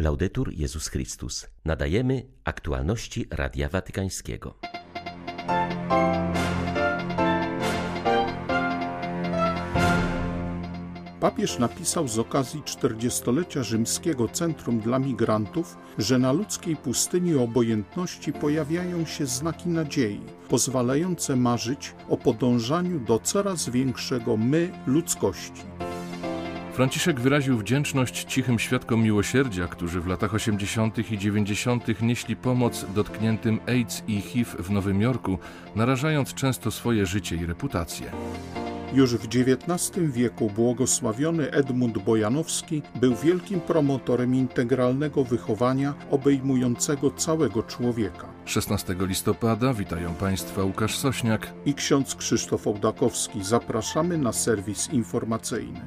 Laudetur 0.00 0.52
Jezus 0.52 0.88
Chrystus. 0.88 1.46
Nadajemy 1.64 2.26
aktualności 2.44 3.26
Radia 3.30 3.68
Watykańskiego. 3.68 4.54
Papież 11.20 11.58
napisał 11.58 12.08
z 12.08 12.18
okazji 12.18 12.62
40-lecia 12.62 13.62
Rzymskiego 13.62 14.28
Centrum 14.28 14.80
dla 14.80 14.98
Migrantów, 14.98 15.76
że 15.98 16.18
na 16.18 16.32
ludzkiej 16.32 16.76
pustyni 16.76 17.34
obojętności 17.34 18.32
pojawiają 18.32 19.06
się 19.06 19.26
znaki 19.26 19.68
nadziei, 19.68 20.20
pozwalające 20.48 21.36
marzyć 21.36 21.94
o 22.08 22.16
podążaniu 22.16 23.00
do 23.00 23.18
coraz 23.18 23.68
większego 23.68 24.36
my 24.36 24.72
ludzkości. 24.86 25.62
Franciszek 26.80 27.20
wyraził 27.20 27.58
wdzięczność 27.58 28.24
cichym 28.24 28.58
świadkom 28.58 29.02
miłosierdzia, 29.02 29.66
którzy 29.66 30.00
w 30.00 30.06
latach 30.06 30.34
80. 30.34 31.12
i 31.12 31.18
90. 31.18 32.02
nieśli 32.02 32.36
pomoc 32.36 32.86
dotkniętym 32.94 33.60
AIDS 33.68 34.02
i 34.08 34.20
HIV 34.20 34.62
w 34.62 34.70
Nowym 34.70 35.00
Jorku, 35.00 35.38
narażając 35.76 36.34
często 36.34 36.70
swoje 36.70 37.06
życie 37.06 37.36
i 37.36 37.46
reputację. 37.46 38.10
Już 38.92 39.14
w 39.14 39.24
XIX 39.24 40.12
wieku 40.12 40.50
błogosławiony 40.50 41.50
Edmund 41.50 41.98
Bojanowski 41.98 42.82
był 42.94 43.14
wielkim 43.14 43.60
promotorem 43.60 44.34
integralnego 44.34 45.24
wychowania 45.24 45.94
obejmującego 46.10 47.10
całego 47.10 47.62
człowieka. 47.62 48.28
16 48.44 48.96
listopada 49.00 49.74
witają 49.74 50.14
Państwa 50.14 50.64
Łukasz 50.64 50.98
Sośniak 50.98 51.52
i 51.66 51.74
ksiądz 51.74 52.14
Krzysztof 52.14 52.66
Ołdakowski. 52.66 53.44
Zapraszamy 53.44 54.18
na 54.18 54.32
serwis 54.32 54.92
informacyjny. 54.92 55.80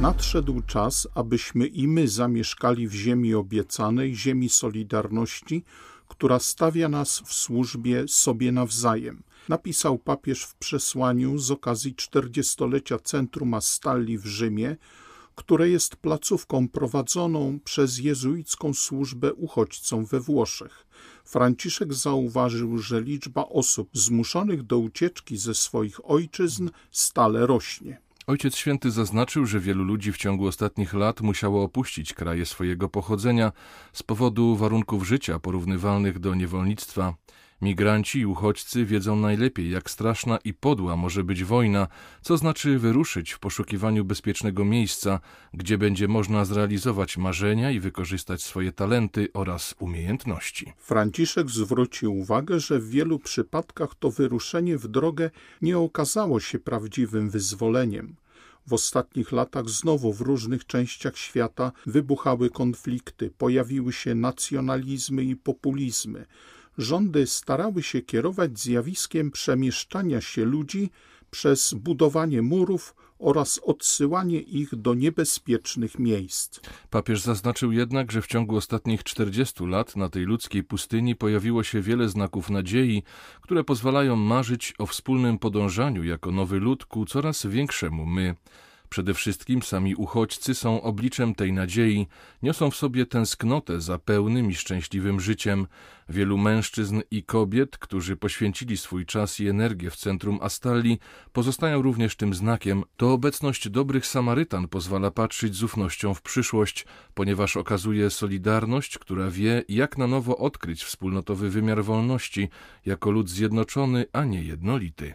Nadszedł 0.00 0.62
czas, 0.62 1.08
abyśmy 1.14 1.66
i 1.66 1.88
my 1.88 2.08
zamieszkali 2.08 2.88
w 2.88 2.94
ziemi 2.94 3.34
obiecanej, 3.34 4.16
ziemi 4.16 4.48
solidarności, 4.48 5.64
która 6.08 6.38
stawia 6.38 6.88
nas 6.88 7.22
w 7.26 7.34
służbie 7.34 8.04
sobie 8.08 8.52
nawzajem, 8.52 9.22
napisał 9.48 9.98
papież 9.98 10.42
w 10.42 10.54
przesłaniu 10.54 11.38
z 11.38 11.50
okazji 11.50 11.94
40-lecia 11.94 12.98
Centrum 12.98 13.54
Astalli 13.54 14.18
w 14.18 14.26
Rzymie, 14.26 14.76
które 15.34 15.68
jest 15.68 15.96
placówką 15.96 16.68
prowadzoną 16.68 17.58
przez 17.64 17.98
jezuicką 17.98 18.74
służbę 18.74 19.34
uchodźcom 19.34 20.04
we 20.04 20.20
Włoszech. 20.20 20.86
Franciszek 21.24 21.94
zauważył, 21.94 22.78
że 22.78 23.00
liczba 23.00 23.44
osób 23.44 23.90
zmuszonych 23.92 24.62
do 24.62 24.78
ucieczki 24.78 25.36
ze 25.36 25.54
swoich 25.54 26.10
ojczyzn 26.10 26.70
stale 26.90 27.46
rośnie. 27.46 28.09
Ojciec 28.30 28.56
Święty 28.56 28.90
zaznaczył, 28.90 29.46
że 29.46 29.60
wielu 29.60 29.84
ludzi 29.84 30.12
w 30.12 30.16
ciągu 30.16 30.46
ostatnich 30.46 30.94
lat 30.94 31.20
musiało 31.20 31.64
opuścić 31.64 32.14
kraje 32.14 32.46
swojego 32.46 32.88
pochodzenia 32.88 33.52
z 33.92 34.02
powodu 34.02 34.56
warunków 34.56 35.06
życia 35.06 35.38
porównywalnych 35.38 36.18
do 36.18 36.34
niewolnictwa. 36.34 37.14
Migranci 37.62 38.18
i 38.18 38.26
uchodźcy 38.26 38.84
wiedzą 38.84 39.16
najlepiej, 39.16 39.70
jak 39.70 39.90
straszna 39.90 40.38
i 40.44 40.54
podła 40.54 40.96
może 40.96 41.24
być 41.24 41.44
wojna, 41.44 41.88
co 42.22 42.36
znaczy 42.36 42.78
wyruszyć 42.78 43.32
w 43.32 43.38
poszukiwaniu 43.38 44.04
bezpiecznego 44.04 44.64
miejsca, 44.64 45.20
gdzie 45.54 45.78
będzie 45.78 46.08
można 46.08 46.44
zrealizować 46.44 47.16
marzenia 47.16 47.70
i 47.70 47.80
wykorzystać 47.80 48.42
swoje 48.42 48.72
talenty 48.72 49.28
oraz 49.34 49.74
umiejętności. 49.78 50.72
Franciszek 50.76 51.50
zwrócił 51.50 52.18
uwagę, 52.18 52.60
że 52.60 52.78
w 52.78 52.88
wielu 52.88 53.18
przypadkach 53.18 53.94
to 53.94 54.10
wyruszenie 54.10 54.78
w 54.78 54.88
drogę 54.88 55.30
nie 55.62 55.78
okazało 55.78 56.40
się 56.40 56.58
prawdziwym 56.58 57.30
wyzwoleniem. 57.30 58.19
W 58.70 58.72
ostatnich 58.72 59.32
latach 59.32 59.68
znowu 59.70 60.12
w 60.12 60.20
różnych 60.20 60.66
częściach 60.66 61.18
świata 61.18 61.72
wybuchały 61.86 62.50
konflikty, 62.50 63.30
pojawiły 63.38 63.92
się 63.92 64.14
nacjonalizmy 64.14 65.24
i 65.24 65.36
populizmy. 65.36 66.26
Rządy 66.78 67.26
starały 67.26 67.82
się 67.82 68.02
kierować 68.02 68.58
zjawiskiem 68.58 69.30
przemieszczania 69.30 70.20
się 70.20 70.44
ludzi 70.44 70.90
przez 71.30 71.74
budowanie 71.74 72.42
murów 72.42 72.94
oraz 73.20 73.60
odsyłanie 73.64 74.40
ich 74.40 74.76
do 74.76 74.94
niebezpiecznych 74.94 75.98
miejsc. 75.98 76.60
Papież 76.90 77.20
zaznaczył 77.20 77.72
jednak, 77.72 78.12
że 78.12 78.22
w 78.22 78.26
ciągu 78.26 78.56
ostatnich 78.56 79.04
40 79.04 79.66
lat 79.66 79.96
na 79.96 80.08
tej 80.08 80.24
ludzkiej 80.24 80.64
pustyni 80.64 81.16
pojawiło 81.16 81.62
się 81.62 81.80
wiele 81.80 82.08
znaków 82.08 82.50
nadziei, 82.50 83.02
które 83.40 83.64
pozwalają 83.64 84.16
marzyć 84.16 84.74
o 84.78 84.86
wspólnym 84.86 85.38
podążaniu 85.38 86.04
jako 86.04 86.30
nowy 86.30 86.60
lud 86.60 86.84
ku 86.84 87.06
coraz 87.06 87.46
większemu 87.46 88.06
my. 88.06 88.34
Przede 88.90 89.14
wszystkim 89.14 89.62
sami 89.62 89.94
uchodźcy 89.94 90.54
są 90.54 90.82
obliczem 90.82 91.34
tej 91.34 91.52
nadziei, 91.52 92.06
niosą 92.42 92.70
w 92.70 92.76
sobie 92.76 93.06
tęsknotę 93.06 93.80
za 93.80 93.98
pełnym 93.98 94.50
i 94.50 94.54
szczęśliwym 94.54 95.20
życiem. 95.20 95.66
Wielu 96.08 96.38
mężczyzn 96.38 97.00
i 97.10 97.22
kobiet, 97.22 97.78
którzy 97.78 98.16
poświęcili 98.16 98.76
swój 98.76 99.06
czas 99.06 99.40
i 99.40 99.48
energię 99.48 99.90
w 99.90 99.96
centrum 99.96 100.38
Astalli, 100.42 100.98
pozostają 101.32 101.82
również 101.82 102.16
tym 102.16 102.34
znakiem. 102.34 102.84
To 102.96 103.12
obecność 103.12 103.68
dobrych 103.68 104.06
Samarytan 104.06 104.68
pozwala 104.68 105.10
patrzeć 105.10 105.54
z 105.54 105.62
ufnością 105.62 106.14
w 106.14 106.22
przyszłość, 106.22 106.86
ponieważ 107.14 107.56
okazuje 107.56 108.10
solidarność, 108.10 108.98
która 108.98 109.30
wie, 109.30 109.64
jak 109.68 109.98
na 109.98 110.06
nowo 110.06 110.36
odkryć 110.36 110.84
wspólnotowy 110.84 111.50
wymiar 111.50 111.84
wolności 111.84 112.48
jako 112.86 113.10
lud 113.10 113.28
zjednoczony, 113.28 114.04
a 114.12 114.24
nie 114.24 114.42
jednolity. 114.42 115.14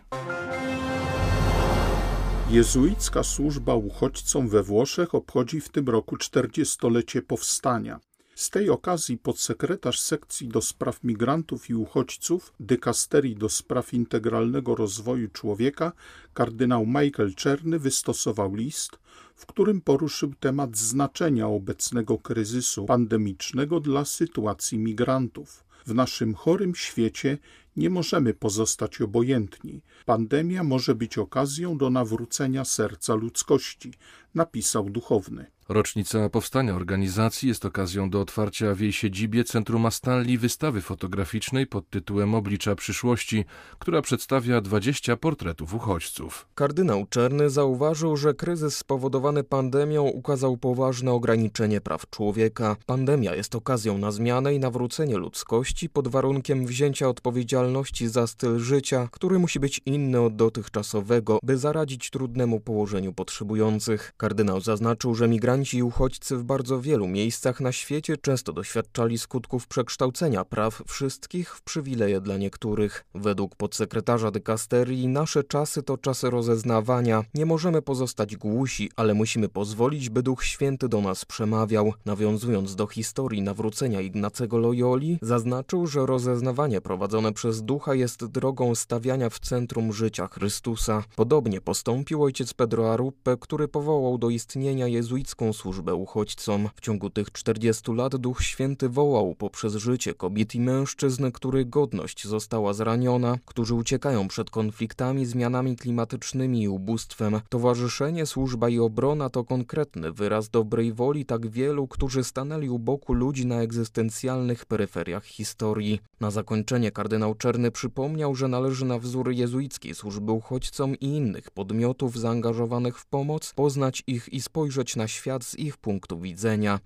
Jezuicka 2.49 3.23
służba 3.23 3.75
uchodźcom 3.75 4.49
we 4.49 4.63
Włoszech 4.63 5.15
obchodzi 5.15 5.61
w 5.61 5.69
tym 5.69 5.89
roku 5.89 6.15
40-lecie 6.15 7.21
powstania. 7.21 7.99
Z 8.35 8.49
tej 8.49 8.69
okazji 8.69 9.17
podsekretarz 9.17 9.99
sekcji 9.99 10.47
do 10.47 10.61
spraw 10.61 11.03
migrantów 11.03 11.69
i 11.69 11.75
uchodźców 11.75 12.53
dykasterii 12.59 13.35
do 13.35 13.49
spraw 13.49 13.93
integralnego 13.93 14.75
rozwoju 14.75 15.29
człowieka 15.29 15.91
kardynał 16.33 16.85
Michael 16.85 17.35
Czerny 17.35 17.79
wystosował 17.79 18.55
list, 18.55 18.99
w 19.35 19.45
którym 19.45 19.81
poruszył 19.81 20.33
temat 20.39 20.77
znaczenia 20.77 21.47
obecnego 21.47 22.17
kryzysu 22.17 22.85
pandemicznego 22.85 23.79
dla 23.79 24.05
sytuacji 24.05 24.77
migrantów. 24.77 25.64
W 25.85 25.93
naszym 25.93 26.33
chorym 26.33 26.75
świecie 26.75 27.37
nie 27.75 27.89
możemy 27.89 28.33
pozostać 28.33 29.01
obojętni. 29.01 29.81
Pandemia 30.05 30.63
może 30.63 30.95
być 30.95 31.17
okazją 31.17 31.77
do 31.77 31.89
nawrócenia 31.89 32.65
serca 32.65 33.15
ludzkości, 33.15 33.93
napisał 34.35 34.89
duchowny. 34.89 35.54
Rocznica 35.69 36.29
powstania 36.29 36.75
organizacji 36.75 37.49
jest 37.49 37.65
okazją 37.65 38.09
do 38.09 38.21
otwarcia 38.21 38.75
w 38.75 38.79
jej 38.79 38.93
siedzibie 38.93 39.43
Centrum 39.43 39.85
Astalli 39.85 40.37
wystawy 40.37 40.81
fotograficznej 40.81 41.67
pod 41.67 41.89
tytułem 41.89 42.35
Oblicza 42.35 42.75
przyszłości, 42.75 43.45
która 43.79 44.01
przedstawia 44.01 44.61
20 44.61 45.17
portretów 45.17 45.73
uchodźców. 45.73 46.47
Kardynał 46.55 47.05
Czerny 47.09 47.49
zauważył, 47.49 48.17
że 48.17 48.33
kryzys 48.33 48.77
spowodowany 48.77 49.43
pandemią 49.43 50.03
ukazał 50.03 50.57
poważne 50.57 51.11
ograniczenie 51.11 51.81
praw 51.81 52.09
człowieka. 52.09 52.75
Pandemia 52.85 53.35
jest 53.35 53.55
okazją 53.55 53.97
na 53.97 54.11
zmianę 54.11 54.55
i 54.55 54.59
nawrócenie 54.59 55.17
ludzkości 55.17 55.89
pod 55.89 56.07
warunkiem 56.07 56.65
wzięcia 56.65 57.09
odpowiedzialności 57.09 58.07
za 58.07 58.27
styl 58.27 58.59
życia, 58.59 59.07
który 59.11 59.39
musi 59.39 59.59
być 59.59 59.81
inny 59.85 60.21
od 60.21 60.35
dotychczasowego, 60.35 61.39
by 61.43 61.57
zaradzić 61.57 62.09
trudnemu 62.09 62.59
położeniu 62.59 63.13
potrzebujących. 63.13 64.13
Kardynał 64.17 64.61
zaznaczył, 64.61 65.15
że 65.15 65.27
migranci 65.27 65.54
Migranci 65.55 65.77
i 65.77 65.83
uchodźcy 65.83 66.37
w 66.37 66.43
bardzo 66.43 66.81
wielu 66.81 67.07
miejscach 67.07 67.61
na 67.61 67.71
świecie 67.71 68.17
często 68.17 68.53
doświadczali 68.53 69.17
skutków 69.17 69.67
przekształcenia 69.67 70.45
praw 70.45 70.83
wszystkich 70.87 71.55
w 71.55 71.61
przywileje 71.61 72.21
dla 72.21 72.37
niektórych. 72.37 73.05
Według 73.15 73.55
podsekretarza 73.55 74.31
dykasterii 74.31 75.07
nasze 75.07 75.43
czasy 75.43 75.83
to 75.83 75.97
czasy 75.97 76.29
rozeznawania. 76.29 77.23
Nie 77.33 77.45
możemy 77.45 77.81
pozostać 77.81 78.35
głusi, 78.35 78.91
ale 78.95 79.13
musimy 79.13 79.49
pozwolić, 79.49 80.09
by 80.09 80.23
Duch 80.23 80.43
Święty 80.43 80.89
do 80.89 81.01
nas 81.01 81.25
przemawiał. 81.25 81.93
Nawiązując 82.05 82.75
do 82.75 82.87
historii 82.87 83.41
nawrócenia 83.41 84.01
Ignacego 84.01 84.57
Loyoli, 84.57 85.19
zaznaczył, 85.21 85.87
że 85.87 86.05
rozeznawanie 86.05 86.81
prowadzone 86.81 87.33
przez 87.33 87.63
Ducha 87.63 87.95
jest 87.95 88.25
drogą 88.25 88.75
stawiania 88.75 89.29
w 89.29 89.39
centrum 89.39 89.93
życia 89.93 90.27
Chrystusa. 90.27 91.03
Podobnie 91.15 91.61
postąpił 91.61 92.23
ojciec 92.23 92.53
Pedro 92.53 92.93
Aruppe, 92.93 93.37
który 93.37 93.67
powołał 93.67 94.17
do 94.17 94.29
istnienia 94.29 94.87
jezuicką 94.87 95.44
służbę 95.53 95.95
uchodźcom. 95.95 96.69
W 96.75 96.81
ciągu 96.81 97.09
tych 97.09 97.31
40 97.31 97.91
lat 97.91 98.15
Duch 98.15 98.43
Święty 98.43 98.89
wołał 98.89 99.35
poprzez 99.35 99.75
życie 99.75 100.13
kobiet 100.13 100.55
i 100.55 100.59
mężczyzn, 100.59 101.31
których 101.31 101.69
godność 101.69 102.27
została 102.27 102.73
zraniona, 102.73 103.37
którzy 103.45 103.75
uciekają 103.75 104.27
przed 104.27 104.49
konfliktami, 104.49 105.25
zmianami 105.25 105.75
klimatycznymi 105.75 106.61
i 106.61 106.69
ubóstwem. 106.69 107.41
Towarzyszenie, 107.49 108.25
służba 108.25 108.69
i 108.69 108.79
obrona 108.79 109.29
to 109.29 109.43
konkretny 109.43 110.11
wyraz 110.11 110.49
dobrej 110.49 110.93
woli 110.93 111.25
tak 111.25 111.47
wielu, 111.47 111.87
którzy 111.87 112.23
stanęli 112.23 112.69
u 112.69 112.79
boku 112.79 113.13
ludzi 113.13 113.45
na 113.45 113.61
egzystencjalnych 113.61 114.65
peryferiach 114.65 115.25
historii. 115.25 115.99
Na 116.19 116.31
zakończenie 116.31 116.91
kardynał 116.91 117.35
Czerny 117.35 117.71
przypomniał, 117.71 118.35
że 118.35 118.47
należy 118.47 118.85
na 118.85 118.99
wzór 118.99 119.31
jezuickiej 119.31 119.95
służby 119.95 120.31
uchodźcom 120.31 120.95
i 120.95 121.05
innych 121.05 121.51
podmiotów 121.51 122.19
zaangażowanych 122.19 122.99
w 122.99 123.05
pomoc 123.05 123.53
poznać 123.55 124.03
ich 124.07 124.33
i 124.33 124.41
spojrzeć 124.41 124.95
na 124.95 125.07
świat 125.07 125.34
świat 125.35 125.43
z 125.43 125.59
ich 125.59 125.77
punktu 125.77 126.19
widzenia. 126.19 126.79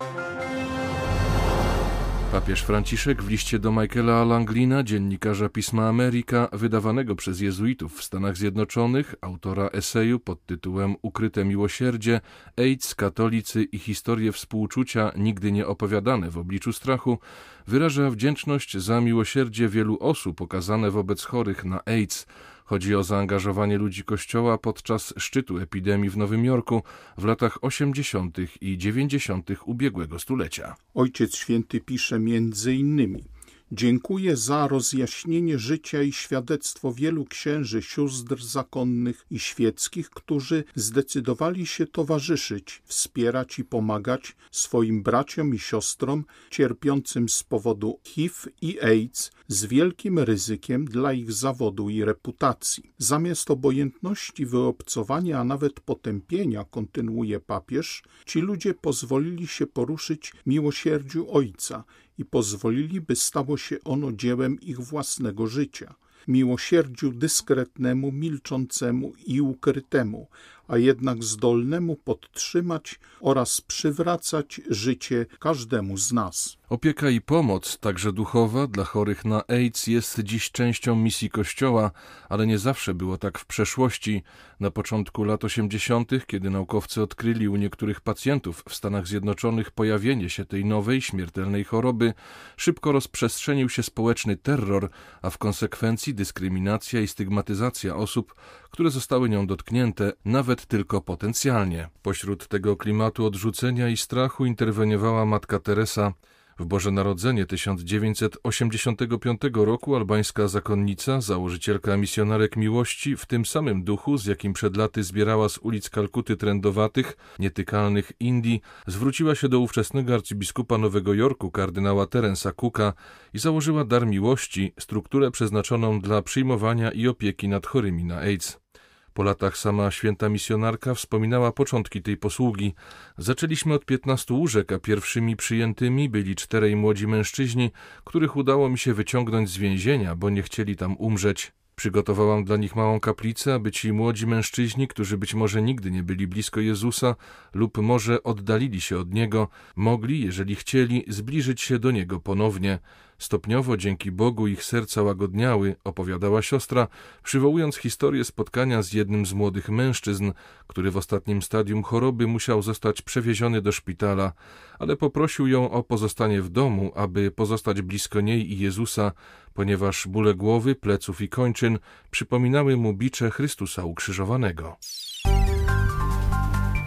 Papież 2.31 2.61
Franciszek 2.61 3.23
w 3.23 3.29
liście 3.29 3.59
do 3.59 3.71
Michaela 3.71 4.23
Langlina, 4.23 4.83
dziennikarza 4.83 5.49
pisma 5.49 5.89
Ameryka, 5.89 6.49
wydawanego 6.53 7.15
przez 7.15 7.41
jezuitów 7.41 7.97
w 7.97 8.03
Stanach 8.03 8.37
Zjednoczonych, 8.37 9.15
autora 9.21 9.67
eseju 9.67 10.19
pod 10.19 10.45
tytułem 10.45 10.95
Ukryte 11.01 11.45
miłosierdzie, 11.45 12.21
AIDS, 12.57 12.95
katolicy 12.95 13.63
i 13.63 13.79
historie 13.79 14.31
współczucia 14.31 15.11
nigdy 15.15 15.51
nie 15.51 15.67
opowiadane 15.67 16.29
w 16.29 16.37
obliczu 16.37 16.73
strachu, 16.73 17.19
wyraża 17.67 18.09
wdzięczność 18.09 18.77
za 18.77 19.01
miłosierdzie 19.01 19.69
wielu 19.69 19.97
osób 19.99 20.41
okazane 20.41 20.91
wobec 20.91 21.23
chorych 21.23 21.65
na 21.65 21.85
AIDS, 21.85 22.25
Chodzi 22.69 22.95
o 22.95 23.03
zaangażowanie 23.03 23.77
ludzi 23.77 24.03
Kościoła 24.03 24.57
podczas 24.57 25.13
szczytu 25.17 25.57
epidemii 25.57 26.09
w 26.09 26.17
Nowym 26.17 26.45
Jorku 26.45 26.83
w 27.17 27.25
latach 27.25 27.63
80. 27.63 28.37
i 28.61 28.77
90. 28.77 29.49
ubiegłego 29.65 30.19
stulecia. 30.19 30.75
Ojciec 30.93 31.35
Święty 31.35 31.81
pisze 31.81 32.19
między 32.19 32.75
innymi– 32.75 33.23
Dziękuję 33.71 34.37
za 34.37 34.67
rozjaśnienie 34.67 35.59
życia 35.59 36.01
i 36.01 36.11
świadectwo 36.11 36.93
wielu 36.93 37.25
księży, 37.25 37.81
sióstr 37.81 38.43
zakonnych 38.43 39.25
i 39.31 39.39
świeckich, 39.39 40.09
którzy 40.09 40.63
zdecydowali 40.75 41.65
się 41.65 41.87
towarzyszyć, 41.87 42.81
wspierać 42.85 43.59
i 43.59 43.63
pomagać 43.63 44.35
swoim 44.51 45.03
braciom 45.03 45.55
i 45.55 45.59
siostrom 45.59 46.25
cierpiącym 46.49 47.29
z 47.29 47.43
powodu 47.43 47.99
HIV 48.03 48.35
i 48.61 48.79
AIDS 48.79 49.31
z 49.47 49.65
wielkim 49.65 50.19
ryzykiem 50.19 50.85
dla 50.85 51.13
ich 51.13 51.31
zawodu 51.31 51.89
i 51.89 52.03
reputacji. 52.03 52.83
Zamiast 52.97 53.51
obojętności, 53.51 54.45
wyobcowania, 54.45 55.39
a 55.39 55.43
nawet 55.43 55.79
potępienia, 55.79 56.63
kontynuuje 56.63 57.39
papież, 57.39 58.03
ci 58.25 58.39
ludzie 58.39 58.73
pozwolili 58.73 59.47
się 59.47 59.67
poruszyć 59.67 60.33
miłosierdziu 60.45 61.31
Ojca 61.31 61.83
i 62.19 62.25
pozwolili, 62.25 63.01
by 63.01 63.15
stało 63.15 63.57
się 63.57 63.77
ono 63.83 64.11
dziełem 64.11 64.61
ich 64.61 64.79
własnego 64.79 65.47
życia. 65.47 65.95
Miłosierdziu 66.27 67.11
dyskretnemu, 67.11 68.11
milczącemu 68.11 69.13
i 69.25 69.41
ukrytemu, 69.41 70.27
a 70.69 70.77
jednak 70.77 71.23
zdolnemu 71.23 71.95
podtrzymać 71.95 72.99
oraz 73.21 73.61
przywracać 73.61 74.61
życie 74.69 75.25
każdemu 75.39 75.97
z 75.97 76.11
nas. 76.11 76.59
Opieka 76.69 77.09
i 77.09 77.21
pomoc, 77.21 77.77
także 77.77 78.13
duchowa, 78.13 78.67
dla 78.67 78.83
chorych 78.83 79.25
na 79.25 79.47
AIDS 79.47 79.87
jest 79.87 80.19
dziś 80.19 80.51
częścią 80.51 80.95
misji 80.95 81.29
Kościoła, 81.29 81.91
ale 82.29 82.47
nie 82.47 82.57
zawsze 82.57 82.93
było 82.93 83.17
tak 83.17 83.39
w 83.39 83.45
przeszłości. 83.45 84.23
Na 84.59 84.71
początku 84.71 85.23
lat 85.23 85.43
80., 85.43 86.11
kiedy 86.27 86.49
naukowcy 86.49 87.01
odkryli 87.01 87.47
u 87.47 87.55
niektórych 87.55 88.01
pacjentów 88.01 88.63
w 88.69 88.75
Stanach 88.75 89.07
Zjednoczonych 89.07 89.71
pojawienie 89.71 90.29
się 90.29 90.45
tej 90.45 90.65
nowej, 90.65 91.01
śmiertelnej 91.01 91.63
choroby, 91.63 92.13
szybko 92.57 92.91
rozprzestrzenił 92.91 93.69
się 93.69 93.83
społeczny 93.83 94.37
terror, 94.37 94.89
a 95.21 95.29
w 95.29 95.37
konsekwencji 95.37 96.13
dyskryminacja 96.13 97.01
i 97.01 97.07
stygmatyzacja 97.07 97.95
osób, 97.95 98.35
które 98.71 98.91
zostały 98.91 99.29
nią 99.29 99.47
dotknięte, 99.47 100.13
nawet 100.25 100.58
tylko 100.65 101.01
potencjalnie. 101.01 101.89
Pośród 102.01 102.47
tego 102.47 102.77
klimatu 102.77 103.25
odrzucenia 103.25 103.89
i 103.89 103.97
strachu 103.97 104.45
interweniowała 104.45 105.25
matka 105.25 105.59
Teresa, 105.59 106.13
w 106.59 106.65
Boże 106.65 106.91
Narodzenie 106.91 107.45
1985 107.45 109.41
roku 109.53 109.95
albańska 109.95 110.47
zakonnica, 110.47 111.21
założycielka 111.21 111.97
misjonarek 111.97 112.55
miłości, 112.57 113.17
w 113.17 113.25
tym 113.25 113.45
samym 113.45 113.83
duchu, 113.83 114.17
z 114.17 114.25
jakim 114.25 114.53
przed 114.53 114.77
laty 114.77 115.03
zbierała 115.03 115.49
z 115.49 115.57
ulic 115.57 115.89
Kalkuty 115.89 116.37
trendowatych, 116.37 117.17
nietykalnych 117.39 118.11
Indii, 118.19 118.61
zwróciła 118.87 119.35
się 119.35 119.49
do 119.49 119.59
ówczesnego 119.59 120.13
arcybiskupa 120.13 120.77
Nowego 120.77 121.13
Jorku, 121.13 121.51
kardynała 121.51 122.05
Terensa 122.05 122.51
Cooka 122.51 122.93
i 123.33 123.39
założyła 123.39 123.85
dar 123.85 124.07
miłości, 124.07 124.73
strukturę 124.79 125.31
przeznaczoną 125.31 126.01
dla 126.01 126.21
przyjmowania 126.21 126.91
i 126.91 127.07
opieki 127.07 127.47
nad 127.47 127.67
chorymi 127.67 128.03
na 128.03 128.17
AIDS. 128.17 128.68
Po 129.13 129.23
latach 129.23 129.57
sama 129.57 129.91
święta 129.91 130.29
misjonarka 130.29 130.93
wspominała 130.93 131.51
początki 131.51 132.01
tej 132.01 132.17
posługi. 132.17 132.73
Zaczęliśmy 133.17 133.73
od 133.73 133.85
piętnastu 133.85 134.37
łóżek, 134.39 134.71
a 134.71 134.79
pierwszymi 134.79 135.35
przyjętymi 135.35 136.09
byli 136.09 136.35
czterej 136.35 136.75
młodzi 136.75 137.07
mężczyźni, 137.07 137.71
których 138.03 138.35
udało 138.35 138.69
mi 138.69 138.77
się 138.77 138.93
wyciągnąć 138.93 139.49
z 139.49 139.57
więzienia, 139.57 140.15
bo 140.15 140.29
nie 140.29 140.43
chcieli 140.43 140.75
tam 140.75 140.97
umrzeć. 140.97 141.51
Przygotowałam 141.75 142.43
dla 142.43 142.57
nich 142.57 142.75
małą 142.75 142.99
kaplicę, 142.99 143.53
aby 143.53 143.71
ci 143.71 143.93
młodzi 143.93 144.27
mężczyźni, 144.27 144.87
którzy 144.87 145.17
być 145.17 145.33
może 145.33 145.61
nigdy 145.61 145.91
nie 145.91 146.03
byli 146.03 146.27
blisko 146.27 146.59
Jezusa 146.59 147.15
lub 147.53 147.77
może 147.77 148.23
oddalili 148.23 148.81
się 148.81 148.97
od 148.97 149.13
Niego, 149.13 149.47
mogli, 149.75 150.25
jeżeli 150.25 150.55
chcieli, 150.55 151.03
zbliżyć 151.07 151.61
się 151.61 151.79
do 151.79 151.91
Niego 151.91 152.19
ponownie. 152.19 152.79
Stopniowo 153.19 153.77
dzięki 153.77 154.11
Bogu 154.11 154.47
ich 154.47 154.63
serca 154.63 155.03
łagodniały, 155.03 155.75
opowiadała 155.83 156.41
siostra, 156.41 156.87
przywołując 157.23 157.77
historię 157.77 158.23
spotkania 158.25 158.81
z 158.81 158.93
jednym 158.93 159.25
z 159.25 159.33
młodych 159.33 159.69
mężczyzn, 159.69 160.31
który 160.67 160.91
w 160.91 160.97
ostatnim 160.97 161.41
stadium 161.41 161.83
choroby 161.83 162.27
musiał 162.27 162.61
zostać 162.61 163.01
przewieziony 163.01 163.61
do 163.61 163.71
szpitala, 163.71 164.33
ale 164.79 164.97
poprosił 164.97 165.47
ją 165.47 165.71
o 165.71 165.83
pozostanie 165.83 166.41
w 166.41 166.49
domu, 166.49 166.91
aby 166.95 167.31
pozostać 167.31 167.81
blisko 167.81 168.21
niej 168.21 168.53
i 168.53 168.59
Jezusa, 168.59 169.11
ponieważ 169.53 170.07
bóle 170.07 170.33
głowy, 170.33 170.75
pleców 170.75 171.21
i 171.21 171.29
kończyn 171.29 171.79
przypominały 172.11 172.77
mu 172.77 172.93
bicze 172.93 173.31
Chrystusa 173.31 173.83
ukrzyżowanego. 173.83 174.77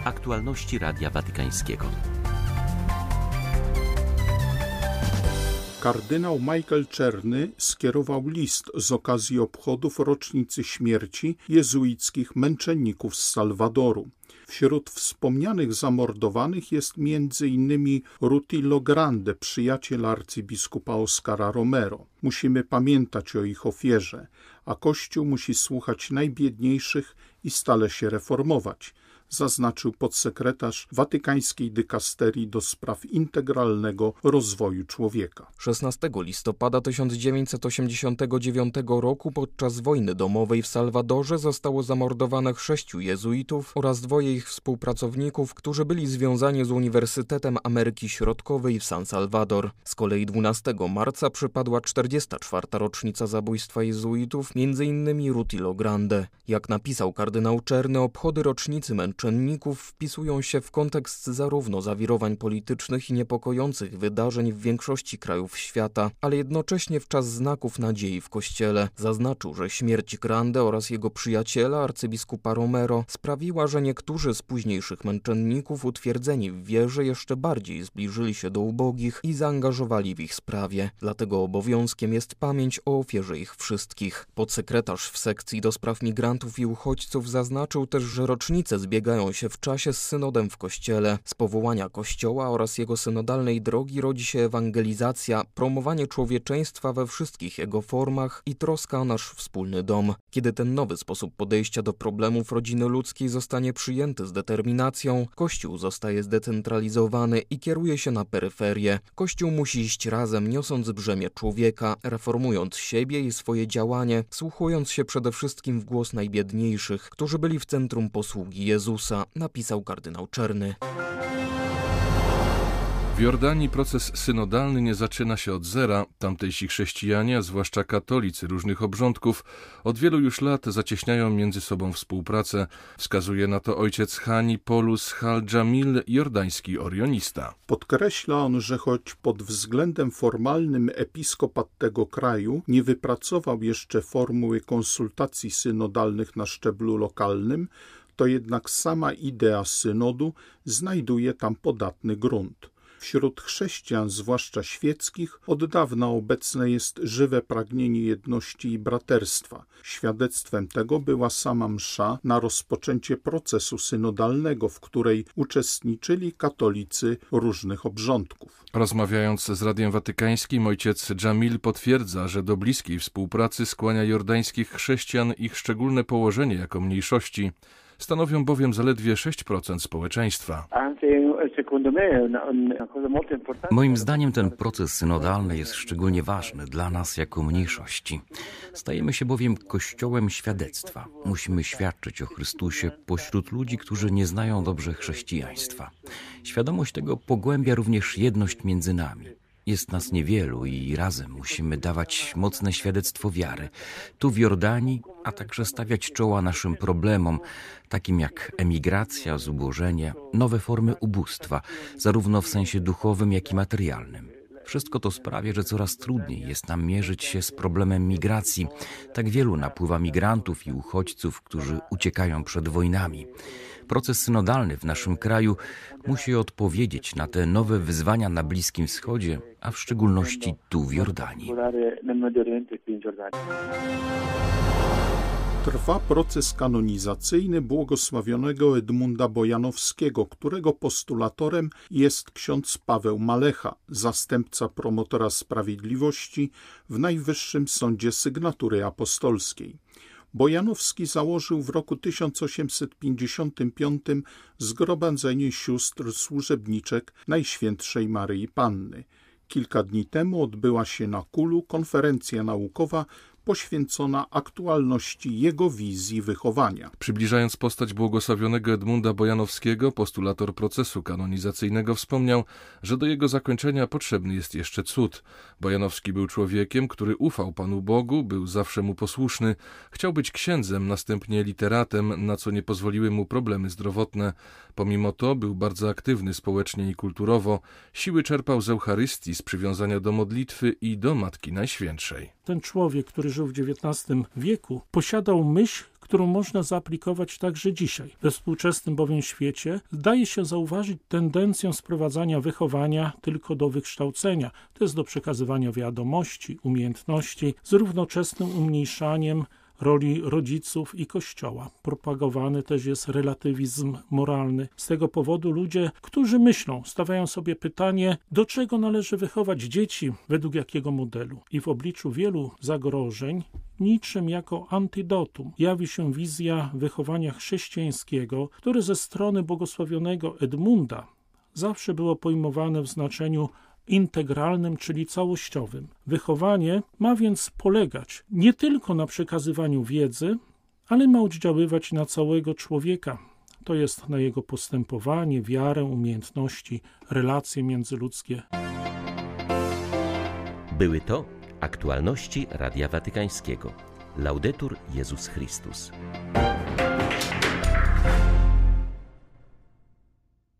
Aktualności 0.05 0.79
Radia 0.79 1.09
Watykańskiego. 1.09 1.85
Kardynał 5.83 6.39
Michael 6.39 6.87
Czerny 6.87 7.51
skierował 7.57 8.27
list 8.27 8.71
z 8.75 8.91
okazji 8.91 9.39
obchodów 9.39 9.99
rocznicy 9.99 10.63
śmierci 10.63 11.37
jezuickich 11.49 12.35
męczenników 12.35 13.15
z 13.15 13.31
Salwadoru. 13.31 14.09
Wśród 14.47 14.89
wspomnianych 14.89 15.73
zamordowanych 15.73 16.71
jest 16.71 16.93
m.in. 16.97 18.01
Rutilo 18.21 18.79
Grande, 18.79 19.35
przyjaciel 19.35 20.05
arcybiskupa 20.05 20.93
Oscara 20.93 21.51
Romero. 21.51 22.05
Musimy 22.21 22.63
pamiętać 22.63 23.35
o 23.35 23.43
ich 23.43 23.65
ofierze, 23.65 24.27
a 24.65 24.75
Kościół 24.75 25.25
musi 25.25 25.53
słuchać 25.53 26.11
najbiedniejszych 26.11 27.15
i 27.43 27.49
stale 27.49 27.89
się 27.89 28.09
reformować 28.09 28.93
zaznaczył 29.33 29.91
podsekretarz 29.91 30.87
Watykańskiej 30.91 31.71
Dykasterii 31.71 32.47
do 32.47 32.61
spraw 32.61 33.05
integralnego 33.05 34.13
rozwoju 34.23 34.85
człowieka. 34.85 35.47
16 35.57 36.09
listopada 36.15 36.81
1989 36.81 38.75
roku 38.87 39.31
podczas 39.31 39.79
wojny 39.79 40.15
domowej 40.15 40.61
w 40.61 40.67
Salwadorze 40.67 41.37
zostało 41.37 41.83
zamordowanych 41.83 42.61
sześciu 42.61 42.99
jezuitów 42.99 43.71
oraz 43.75 44.01
dwoje 44.01 44.33
ich 44.33 44.49
współpracowników, 44.49 45.53
którzy 45.53 45.85
byli 45.85 46.07
związani 46.07 46.65
z 46.65 46.71
Uniwersytetem 46.71 47.57
Ameryki 47.63 48.09
Środkowej 48.09 48.79
w 48.79 48.83
San 48.83 49.05
Salvador. 49.05 49.71
Z 49.83 49.95
kolei 49.95 50.25
12 50.25 50.73
marca 50.89 51.29
przypadła 51.29 51.81
44. 51.81 52.67
rocznica 52.71 53.27
zabójstwa 53.27 53.83
jezuitów, 53.83 54.51
m.in. 54.55 55.31
Rutilo 55.31 55.73
Grande. 55.73 56.27
Jak 56.47 56.69
napisał 56.69 57.13
kardynał 57.13 57.59
Czerny, 57.59 57.99
obchody 57.99 58.43
rocznicy 58.43 58.95
męczenników 58.95 59.22
męczenników 59.23 59.81
wpisują 59.81 60.41
się 60.41 60.61
w 60.61 60.71
kontekst 60.71 61.25
zarówno 61.25 61.81
zawirowań 61.81 62.37
politycznych 62.37 63.09
i 63.09 63.13
niepokojących 63.13 63.99
wydarzeń 63.99 64.53
w 64.53 64.61
większości 64.61 65.17
krajów 65.17 65.57
świata, 65.57 66.11
ale 66.21 66.35
jednocześnie 66.37 66.99
w 66.99 67.07
czas 67.07 67.27
znaków 67.27 67.79
nadziei 67.79 68.21
w 68.21 68.29
Kościele. 68.29 68.89
Zaznaczył, 68.95 69.53
że 69.53 69.69
śmierć 69.69 70.17
Grande 70.17 70.63
oraz 70.63 70.89
jego 70.89 71.09
przyjaciela, 71.09 71.83
arcybiskupa 71.83 72.53
Romero, 72.53 73.05
sprawiła, 73.07 73.67
że 73.67 73.81
niektórzy 73.81 74.33
z 74.33 74.41
późniejszych 74.41 75.05
męczenników 75.05 75.85
utwierdzeni 75.85 76.51
w 76.51 76.63
wierze 76.63 77.05
jeszcze 77.05 77.35
bardziej 77.35 77.83
zbliżyli 77.83 78.33
się 78.33 78.49
do 78.49 78.59
ubogich 78.59 79.19
i 79.23 79.33
zaangażowali 79.33 80.15
w 80.15 80.19
ich 80.19 80.35
sprawie. 80.35 80.89
Dlatego 80.99 81.43
obowiązkiem 81.43 82.13
jest 82.13 82.35
pamięć 82.35 82.79
o 82.85 82.99
ofierze 82.99 83.39
ich 83.39 83.55
wszystkich. 83.55 84.27
Podsekretarz 84.35 85.09
w 85.09 85.17
sekcji 85.17 85.61
do 85.61 85.71
spraw 85.71 86.01
migrantów 86.01 86.59
i 86.59 86.65
uchodźców 86.65 87.29
zaznaczył 87.29 87.87
też, 87.87 88.03
że 88.03 88.25
rocznice 88.25 88.79
zbiegają 88.79 89.12
zbiegają 89.13 89.31
się 89.31 89.49
w 89.49 89.59
czasie 89.59 89.93
z 89.93 90.01
synodem 90.01 90.49
w 90.49 90.57
Kościele. 90.57 91.17
Z 91.25 91.33
powołania 91.33 91.89
Kościoła 91.89 92.49
oraz 92.49 92.77
jego 92.77 92.97
synodalnej 92.97 93.61
drogi 93.61 94.01
rodzi 94.01 94.25
się 94.25 94.39
ewangelizacja, 94.39 95.43
promowanie 95.53 96.07
człowieczeństwa 96.07 96.93
we 96.93 97.07
wszystkich 97.07 97.57
jego 97.57 97.81
formach 97.81 98.41
i 98.45 98.55
troska 98.55 99.01
o 99.01 99.05
nasz 99.05 99.29
wspólny 99.29 99.83
dom. 99.83 100.13
Kiedy 100.31 100.53
ten 100.53 100.73
nowy 100.73 100.97
sposób 100.97 101.35
podejścia 101.35 101.81
do 101.81 101.93
problemów 101.93 102.51
rodziny 102.51 102.85
ludzkiej 102.85 103.29
zostanie 103.29 103.73
przyjęty 103.73 104.27
z 104.27 104.31
determinacją, 104.31 105.27
Kościół 105.35 105.77
zostaje 105.77 106.23
zdecentralizowany 106.23 107.41
i 107.49 107.59
kieruje 107.59 107.97
się 107.97 108.11
na 108.11 108.25
peryferię. 108.25 108.99
Kościół 109.15 109.51
musi 109.51 109.79
iść 109.79 110.05
razem, 110.05 110.47
niosąc 110.47 110.91
brzemię 110.91 111.29
człowieka, 111.29 111.95
reformując 112.03 112.75
siebie 112.77 113.19
i 113.19 113.31
swoje 113.31 113.67
działanie, 113.67 114.23
słuchując 114.29 114.91
się 114.91 115.05
przede 115.05 115.31
wszystkim 115.31 115.79
w 115.79 115.85
głos 115.85 116.13
najbiedniejszych, 116.13 117.09
którzy 117.09 117.39
byli 117.39 117.59
w 117.59 117.65
centrum 117.65 118.09
posługi 118.09 118.65
Jezusa. 118.65 118.92
Jezusa, 118.93 119.25
napisał 119.35 119.83
kardynał 119.83 120.27
Czerny. 120.27 120.75
W 123.15 123.19
Jordanii 123.19 123.69
proces 123.69 124.11
synodalny 124.15 124.81
nie 124.81 124.95
zaczyna 124.95 125.37
się 125.37 125.53
od 125.53 125.65
zera. 125.65 126.05
Tamtejsi 126.19 126.67
chrześcijanie, 126.67 127.37
a 127.37 127.41
zwłaszcza 127.41 127.83
katolicy 127.83 128.47
różnych 128.47 128.83
obrządków, 128.83 129.43
od 129.83 129.97
wielu 129.97 130.19
już 130.19 130.41
lat 130.41 130.65
zacieśniają 130.65 131.29
między 131.29 131.61
sobą 131.61 131.93
współpracę. 131.93 132.67
Wskazuje 132.97 133.47
na 133.47 133.59
to 133.59 133.77
ojciec 133.77 134.17
Hani 134.17 134.59
Polus 134.59 135.13
Hal-Jamil, 135.13 136.01
jordański 136.07 136.79
orionista. 136.79 137.53
Podkreśla 137.67 138.37
on, 138.45 138.61
że 138.61 138.77
choć 138.77 139.15
pod 139.21 139.43
względem 139.43 140.11
formalnym 140.11 140.89
episkopat 140.95 141.67
tego 141.77 142.05
kraju 142.05 142.61
nie 142.67 142.83
wypracował 142.83 143.63
jeszcze 143.63 144.01
formuły 144.01 144.61
konsultacji 144.61 145.51
synodalnych 145.51 146.35
na 146.35 146.45
szczeblu 146.45 146.97
lokalnym, 146.97 147.67
to 148.15 148.25
jednak 148.25 148.69
sama 148.69 149.13
idea 149.13 149.65
synodu 149.65 150.33
znajduje 150.65 151.33
tam 151.33 151.55
podatny 151.55 152.17
grunt. 152.17 152.73
Wśród 153.03 153.41
chrześcijan, 153.41 154.09
zwłaszcza 154.09 154.63
świeckich, 154.63 155.39
od 155.47 155.65
dawna 155.65 156.07
obecne 156.07 156.71
jest 156.71 156.99
żywe 157.03 157.41
pragnienie 157.41 158.01
jedności 158.01 158.71
i 158.71 158.79
braterstwa. 158.79 159.65
Świadectwem 159.83 160.67
tego 160.67 160.99
była 160.99 161.29
sama 161.29 161.67
msza 161.67 162.19
na 162.23 162.39
rozpoczęcie 162.39 163.17
procesu 163.17 163.77
synodalnego, 163.77 164.69
w 164.69 164.79
której 164.79 165.25
uczestniczyli 165.35 166.33
katolicy 166.33 167.17
różnych 167.31 167.85
obrządków. 167.85 168.63
Rozmawiając 168.73 169.45
z 169.45 169.61
Radiem 169.61 169.91
Watykańskim, 169.91 170.67
ojciec 170.67 171.11
Jamil 171.23 171.59
potwierdza, 171.59 172.27
że 172.27 172.43
do 172.43 172.57
bliskiej 172.57 172.99
współpracy 172.99 173.65
skłania 173.65 174.03
jordańskich 174.03 174.69
chrześcijan 174.69 175.33
ich 175.33 175.57
szczególne 175.57 176.03
położenie 176.03 176.55
jako 176.55 176.81
mniejszości. 176.81 177.51
Stanowią 177.97 178.45
bowiem 178.45 178.73
zaledwie 178.73 179.13
6% 179.13 179.79
społeczeństwa. 179.79 180.67
Moim 183.71 183.97
zdaniem 183.97 184.31
ten 184.31 184.51
proces 184.51 184.93
synodalny 184.93 185.57
jest 185.57 185.73
szczególnie 185.73 186.23
ważny 186.23 186.65
dla 186.65 186.89
nas 186.89 187.17
jako 187.17 187.43
mniejszości. 187.43 188.21
Stajemy 188.73 189.13
się 189.13 189.25
bowiem 189.25 189.57
kościołem 189.57 190.29
świadectwa. 190.29 191.05
Musimy 191.25 191.63
świadczyć 191.63 192.21
o 192.21 192.25
Chrystusie 192.25 192.91
pośród 193.05 193.51
ludzi, 193.51 193.77
którzy 193.77 194.11
nie 194.11 194.25
znają 194.25 194.63
dobrze 194.63 194.93
chrześcijaństwa. 194.93 195.91
Świadomość 196.43 196.91
tego 196.91 197.17
pogłębia 197.17 197.75
również 197.75 198.17
jedność 198.17 198.63
między 198.63 198.93
nami. 198.93 199.42
Jest 199.65 199.91
nas 199.91 200.11
niewielu 200.11 200.65
i 200.65 200.95
razem 200.95 201.31
musimy 201.31 201.77
dawać 201.77 202.33
mocne 202.35 202.73
świadectwo 202.73 203.31
wiary. 203.31 203.69
Tu 204.19 204.29
w 204.29 204.37
Jordanii, 204.37 205.01
a 205.23 205.31
także 205.31 205.65
stawiać 205.65 206.11
czoła 206.11 206.41
naszym 206.41 206.75
problemom, 206.75 207.39
takim 207.89 208.19
jak 208.19 208.51
emigracja, 208.57 209.37
zubożenie, 209.37 210.13
nowe 210.33 210.59
formy 210.59 210.95
ubóstwa, 210.95 211.61
zarówno 211.97 212.41
w 212.41 212.47
sensie 212.47 212.79
duchowym, 212.79 213.31
jak 213.31 213.51
i 213.51 213.55
materialnym. 213.55 214.42
Wszystko 214.63 214.99
to 214.99 215.11
sprawia, 215.11 215.53
że 215.53 215.63
coraz 215.63 215.97
trudniej 215.97 216.41
jest 216.41 216.69
nam 216.69 216.85
mierzyć 216.85 217.23
się 217.23 217.41
z 217.41 217.51
problemem 217.51 218.07
migracji. 218.07 218.67
Tak 219.13 219.29
wielu 219.29 219.57
napływa 219.57 219.99
migrantów 219.99 220.67
i 220.67 220.71
uchodźców, 220.71 221.41
którzy 221.41 221.79
uciekają 221.91 222.43
przed 222.43 222.69
wojnami. 222.69 223.27
Proces 223.87 224.21
synodalny 224.21 224.77
w 224.77 224.83
naszym 224.83 225.17
kraju 225.17 225.55
musi 226.07 226.35
odpowiedzieć 226.35 227.15
na 227.15 227.27
te 227.27 227.45
nowe 227.45 227.79
wyzwania 227.79 228.29
na 228.29 228.43
Bliskim 228.43 228.87
Wschodzie, 228.87 229.39
a 229.61 229.71
w 229.71 229.77
szczególności 229.77 230.55
tu 230.69 230.83
w 230.83 230.93
Jordanii. 230.93 231.51
Trwa 235.65 235.99
proces 235.99 236.53
kanonizacyjny 236.53 237.61
błogosławionego 237.61 238.77
Edmunda 238.77 239.27
Bojanowskiego, 239.27 240.25
którego 240.25 240.73
postulatorem 240.73 241.69
jest 241.91 242.31
ksiądz 242.31 242.77
Paweł 242.77 243.19
Malecha, 243.19 243.75
zastępca 243.89 244.69
promotora 244.69 245.29
sprawiedliwości 245.29 246.51
w 246.89 246.99
Najwyższym 246.99 247.67
Sądzie 247.67 248.11
Sygnatury 248.11 248.85
Apostolskiej. 248.85 249.77
Bojanowski 250.33 251.05
założył 251.05 251.61
w 251.61 251.69
roku 251.69 251.95
1855 251.95 254.01
Zgromadzenie 254.57 255.51
Sióstr 255.51 256.13
Służebniczek 256.13 257.13
Najświętszej 257.27 258.09
Maryi 258.09 258.47
Panny. 258.47 259.03
Kilka 259.47 259.83
dni 259.83 260.05
temu 260.05 260.43
odbyła 260.43 260.85
się 260.85 261.07
na 261.07 261.23
Kulu 261.31 261.63
konferencja 261.63 262.43
naukowa 262.43 263.05
poświęcona 263.45 264.25
aktualności 264.31 265.39
jego 265.39 265.69
wizji 265.69 266.21
wychowania. 266.21 266.91
Przybliżając 266.99 267.57
postać 267.57 267.93
błogosławionego 267.93 268.71
Edmunda 268.71 269.13
Bojanowskiego, 269.13 269.91
postulator 269.91 270.55
procesu 270.55 271.03
kanonizacyjnego 271.03 271.95
wspomniał, 271.95 272.43
że 272.83 272.97
do 272.97 273.05
jego 273.05 273.27
zakończenia 273.27 273.87
potrzebny 273.87 274.33
jest 274.33 274.55
jeszcze 274.55 274.83
cud. 274.83 275.23
Bojanowski 275.61 276.13
był 276.13 276.27
człowiekiem, 276.27 276.87
który 276.87 277.15
ufał 277.17 277.53
Panu 277.53 277.81
Bogu, 277.81 278.23
był 278.23 278.47
zawsze 278.47 278.81
mu 278.81 278.95
posłuszny, 278.95 279.55
chciał 279.91 280.13
być 280.13 280.31
księdzem, 280.31 280.87
następnie 280.87 281.43
literatem, 281.43 282.25
na 282.25 282.37
co 282.37 282.51
nie 282.51 282.63
pozwoliły 282.63 283.11
mu 283.11 283.25
problemy 283.25 283.69
zdrowotne. 283.69 284.33
Pomimo 284.75 285.11
to 285.11 285.35
był 285.35 285.55
bardzo 285.55 285.89
aktywny 285.89 286.33
społecznie 286.33 286.89
i 286.89 286.95
kulturowo, 286.95 287.59
siły 287.93 288.23
czerpał 288.23 288.61
z 288.61 288.69
Eucharystii, 288.69 289.35
z 289.35 289.41
przywiązania 289.41 289.99
do 289.99 290.11
modlitwy 290.11 290.75
i 290.81 290.97
do 290.97 291.15
Matki 291.15 291.53
Najświętszej. 291.53 292.29
Ten 292.43 292.61
człowiek, 292.61 293.07
który 293.07 293.29
żył 293.33 293.47
w 293.47 293.51
XIX 293.59 294.07
wieku, 294.37 294.81
posiadał 294.91 295.43
myśl, 295.43 295.83
którą 295.99 296.25
można 296.27 296.63
zaaplikować 296.63 297.37
także 297.37 297.73
dzisiaj. 297.73 298.15
We 298.21 298.31
współczesnym 298.31 298.95
bowiem 298.95 299.21
świecie 299.21 299.81
daje 299.91 300.25
się 300.25 300.45
zauważyć 300.45 300.97
tendencję 301.07 301.73
sprowadzania 301.73 302.39
wychowania 302.39 303.13
tylko 303.21 303.55
do 303.55 303.69
wykształcenia, 303.69 304.51
to 304.73 304.83
jest 304.83 304.95
do 304.95 305.03
przekazywania 305.03 305.71
wiadomości, 305.71 306.59
umiejętności, 306.63 307.55
z 307.63 307.73
równoczesnym 307.73 308.49
umniejszaniem 308.57 309.43
roli 309.81 310.21
rodziców 310.21 310.99
i 310.99 311.05
Kościoła. 311.05 311.69
Propagowany 311.81 312.63
też 312.63 312.85
jest 312.85 313.07
relatywizm 313.07 313.97
moralny. 314.11 314.67
Z 314.77 314.87
tego 314.87 315.07
powodu 315.07 315.51
ludzie, 315.51 315.91
którzy 316.01 316.39
myślą, 316.39 316.81
stawiają 316.85 317.27
sobie 317.27 317.55
pytanie, 317.55 318.17
do 318.31 318.45
czego 318.45 318.77
należy 318.77 319.17
wychować 319.17 319.61
dzieci, 319.61 320.13
według 320.29 320.55
jakiego 320.55 320.91
modelu. 320.91 321.39
I 321.51 321.61
w 321.61 321.67
obliczu 321.67 322.11
wielu 322.11 322.51
zagrożeń, 322.59 323.43
niczym 323.79 324.29
jako 324.29 324.67
antidotum, 324.69 325.51
jawi 325.59 325.87
się 325.87 326.13
wizja 326.13 326.71
wychowania 326.73 327.31
chrześcijańskiego, 327.31 328.49
które 328.57 328.81
ze 328.81 328.95
strony 328.95 329.43
błogosławionego 329.43 330.39
Edmunda 330.39 331.07
zawsze 331.53 331.93
było 331.93 332.15
pojmowane 332.15 332.81
w 332.81 332.87
znaczeniu 332.87 333.49
integralnym, 333.87 334.77
czyli 334.77 335.05
całościowym. 335.05 335.87
Wychowanie 336.07 336.81
ma 336.99 337.15
więc 337.15 337.49
polegać 337.49 338.23
nie 338.31 338.53
tylko 338.53 338.93
na 338.93 339.05
przekazywaniu 339.05 339.83
wiedzy, 339.83 340.37
ale 340.87 341.07
ma 341.07 341.21
oddziaływać 341.21 341.91
na 341.91 342.05
całego 342.05 342.53
człowieka, 342.53 343.17
to 343.63 343.73
jest 343.73 344.09
na 344.09 344.19
jego 344.19 344.41
postępowanie, 344.41 345.41
wiarę, 345.41 345.83
umiejętności, 345.83 346.81
relacje 347.11 347.63
międzyludzkie. 347.63 348.41
Były 350.77 351.01
to 351.01 351.25
aktualności 351.59 352.47
Radia 352.51 352.87
Watykańskiego. 352.87 353.73
Laudetur 354.17 354.75
Jezus 354.93 355.27
Chrystus. 355.27 355.91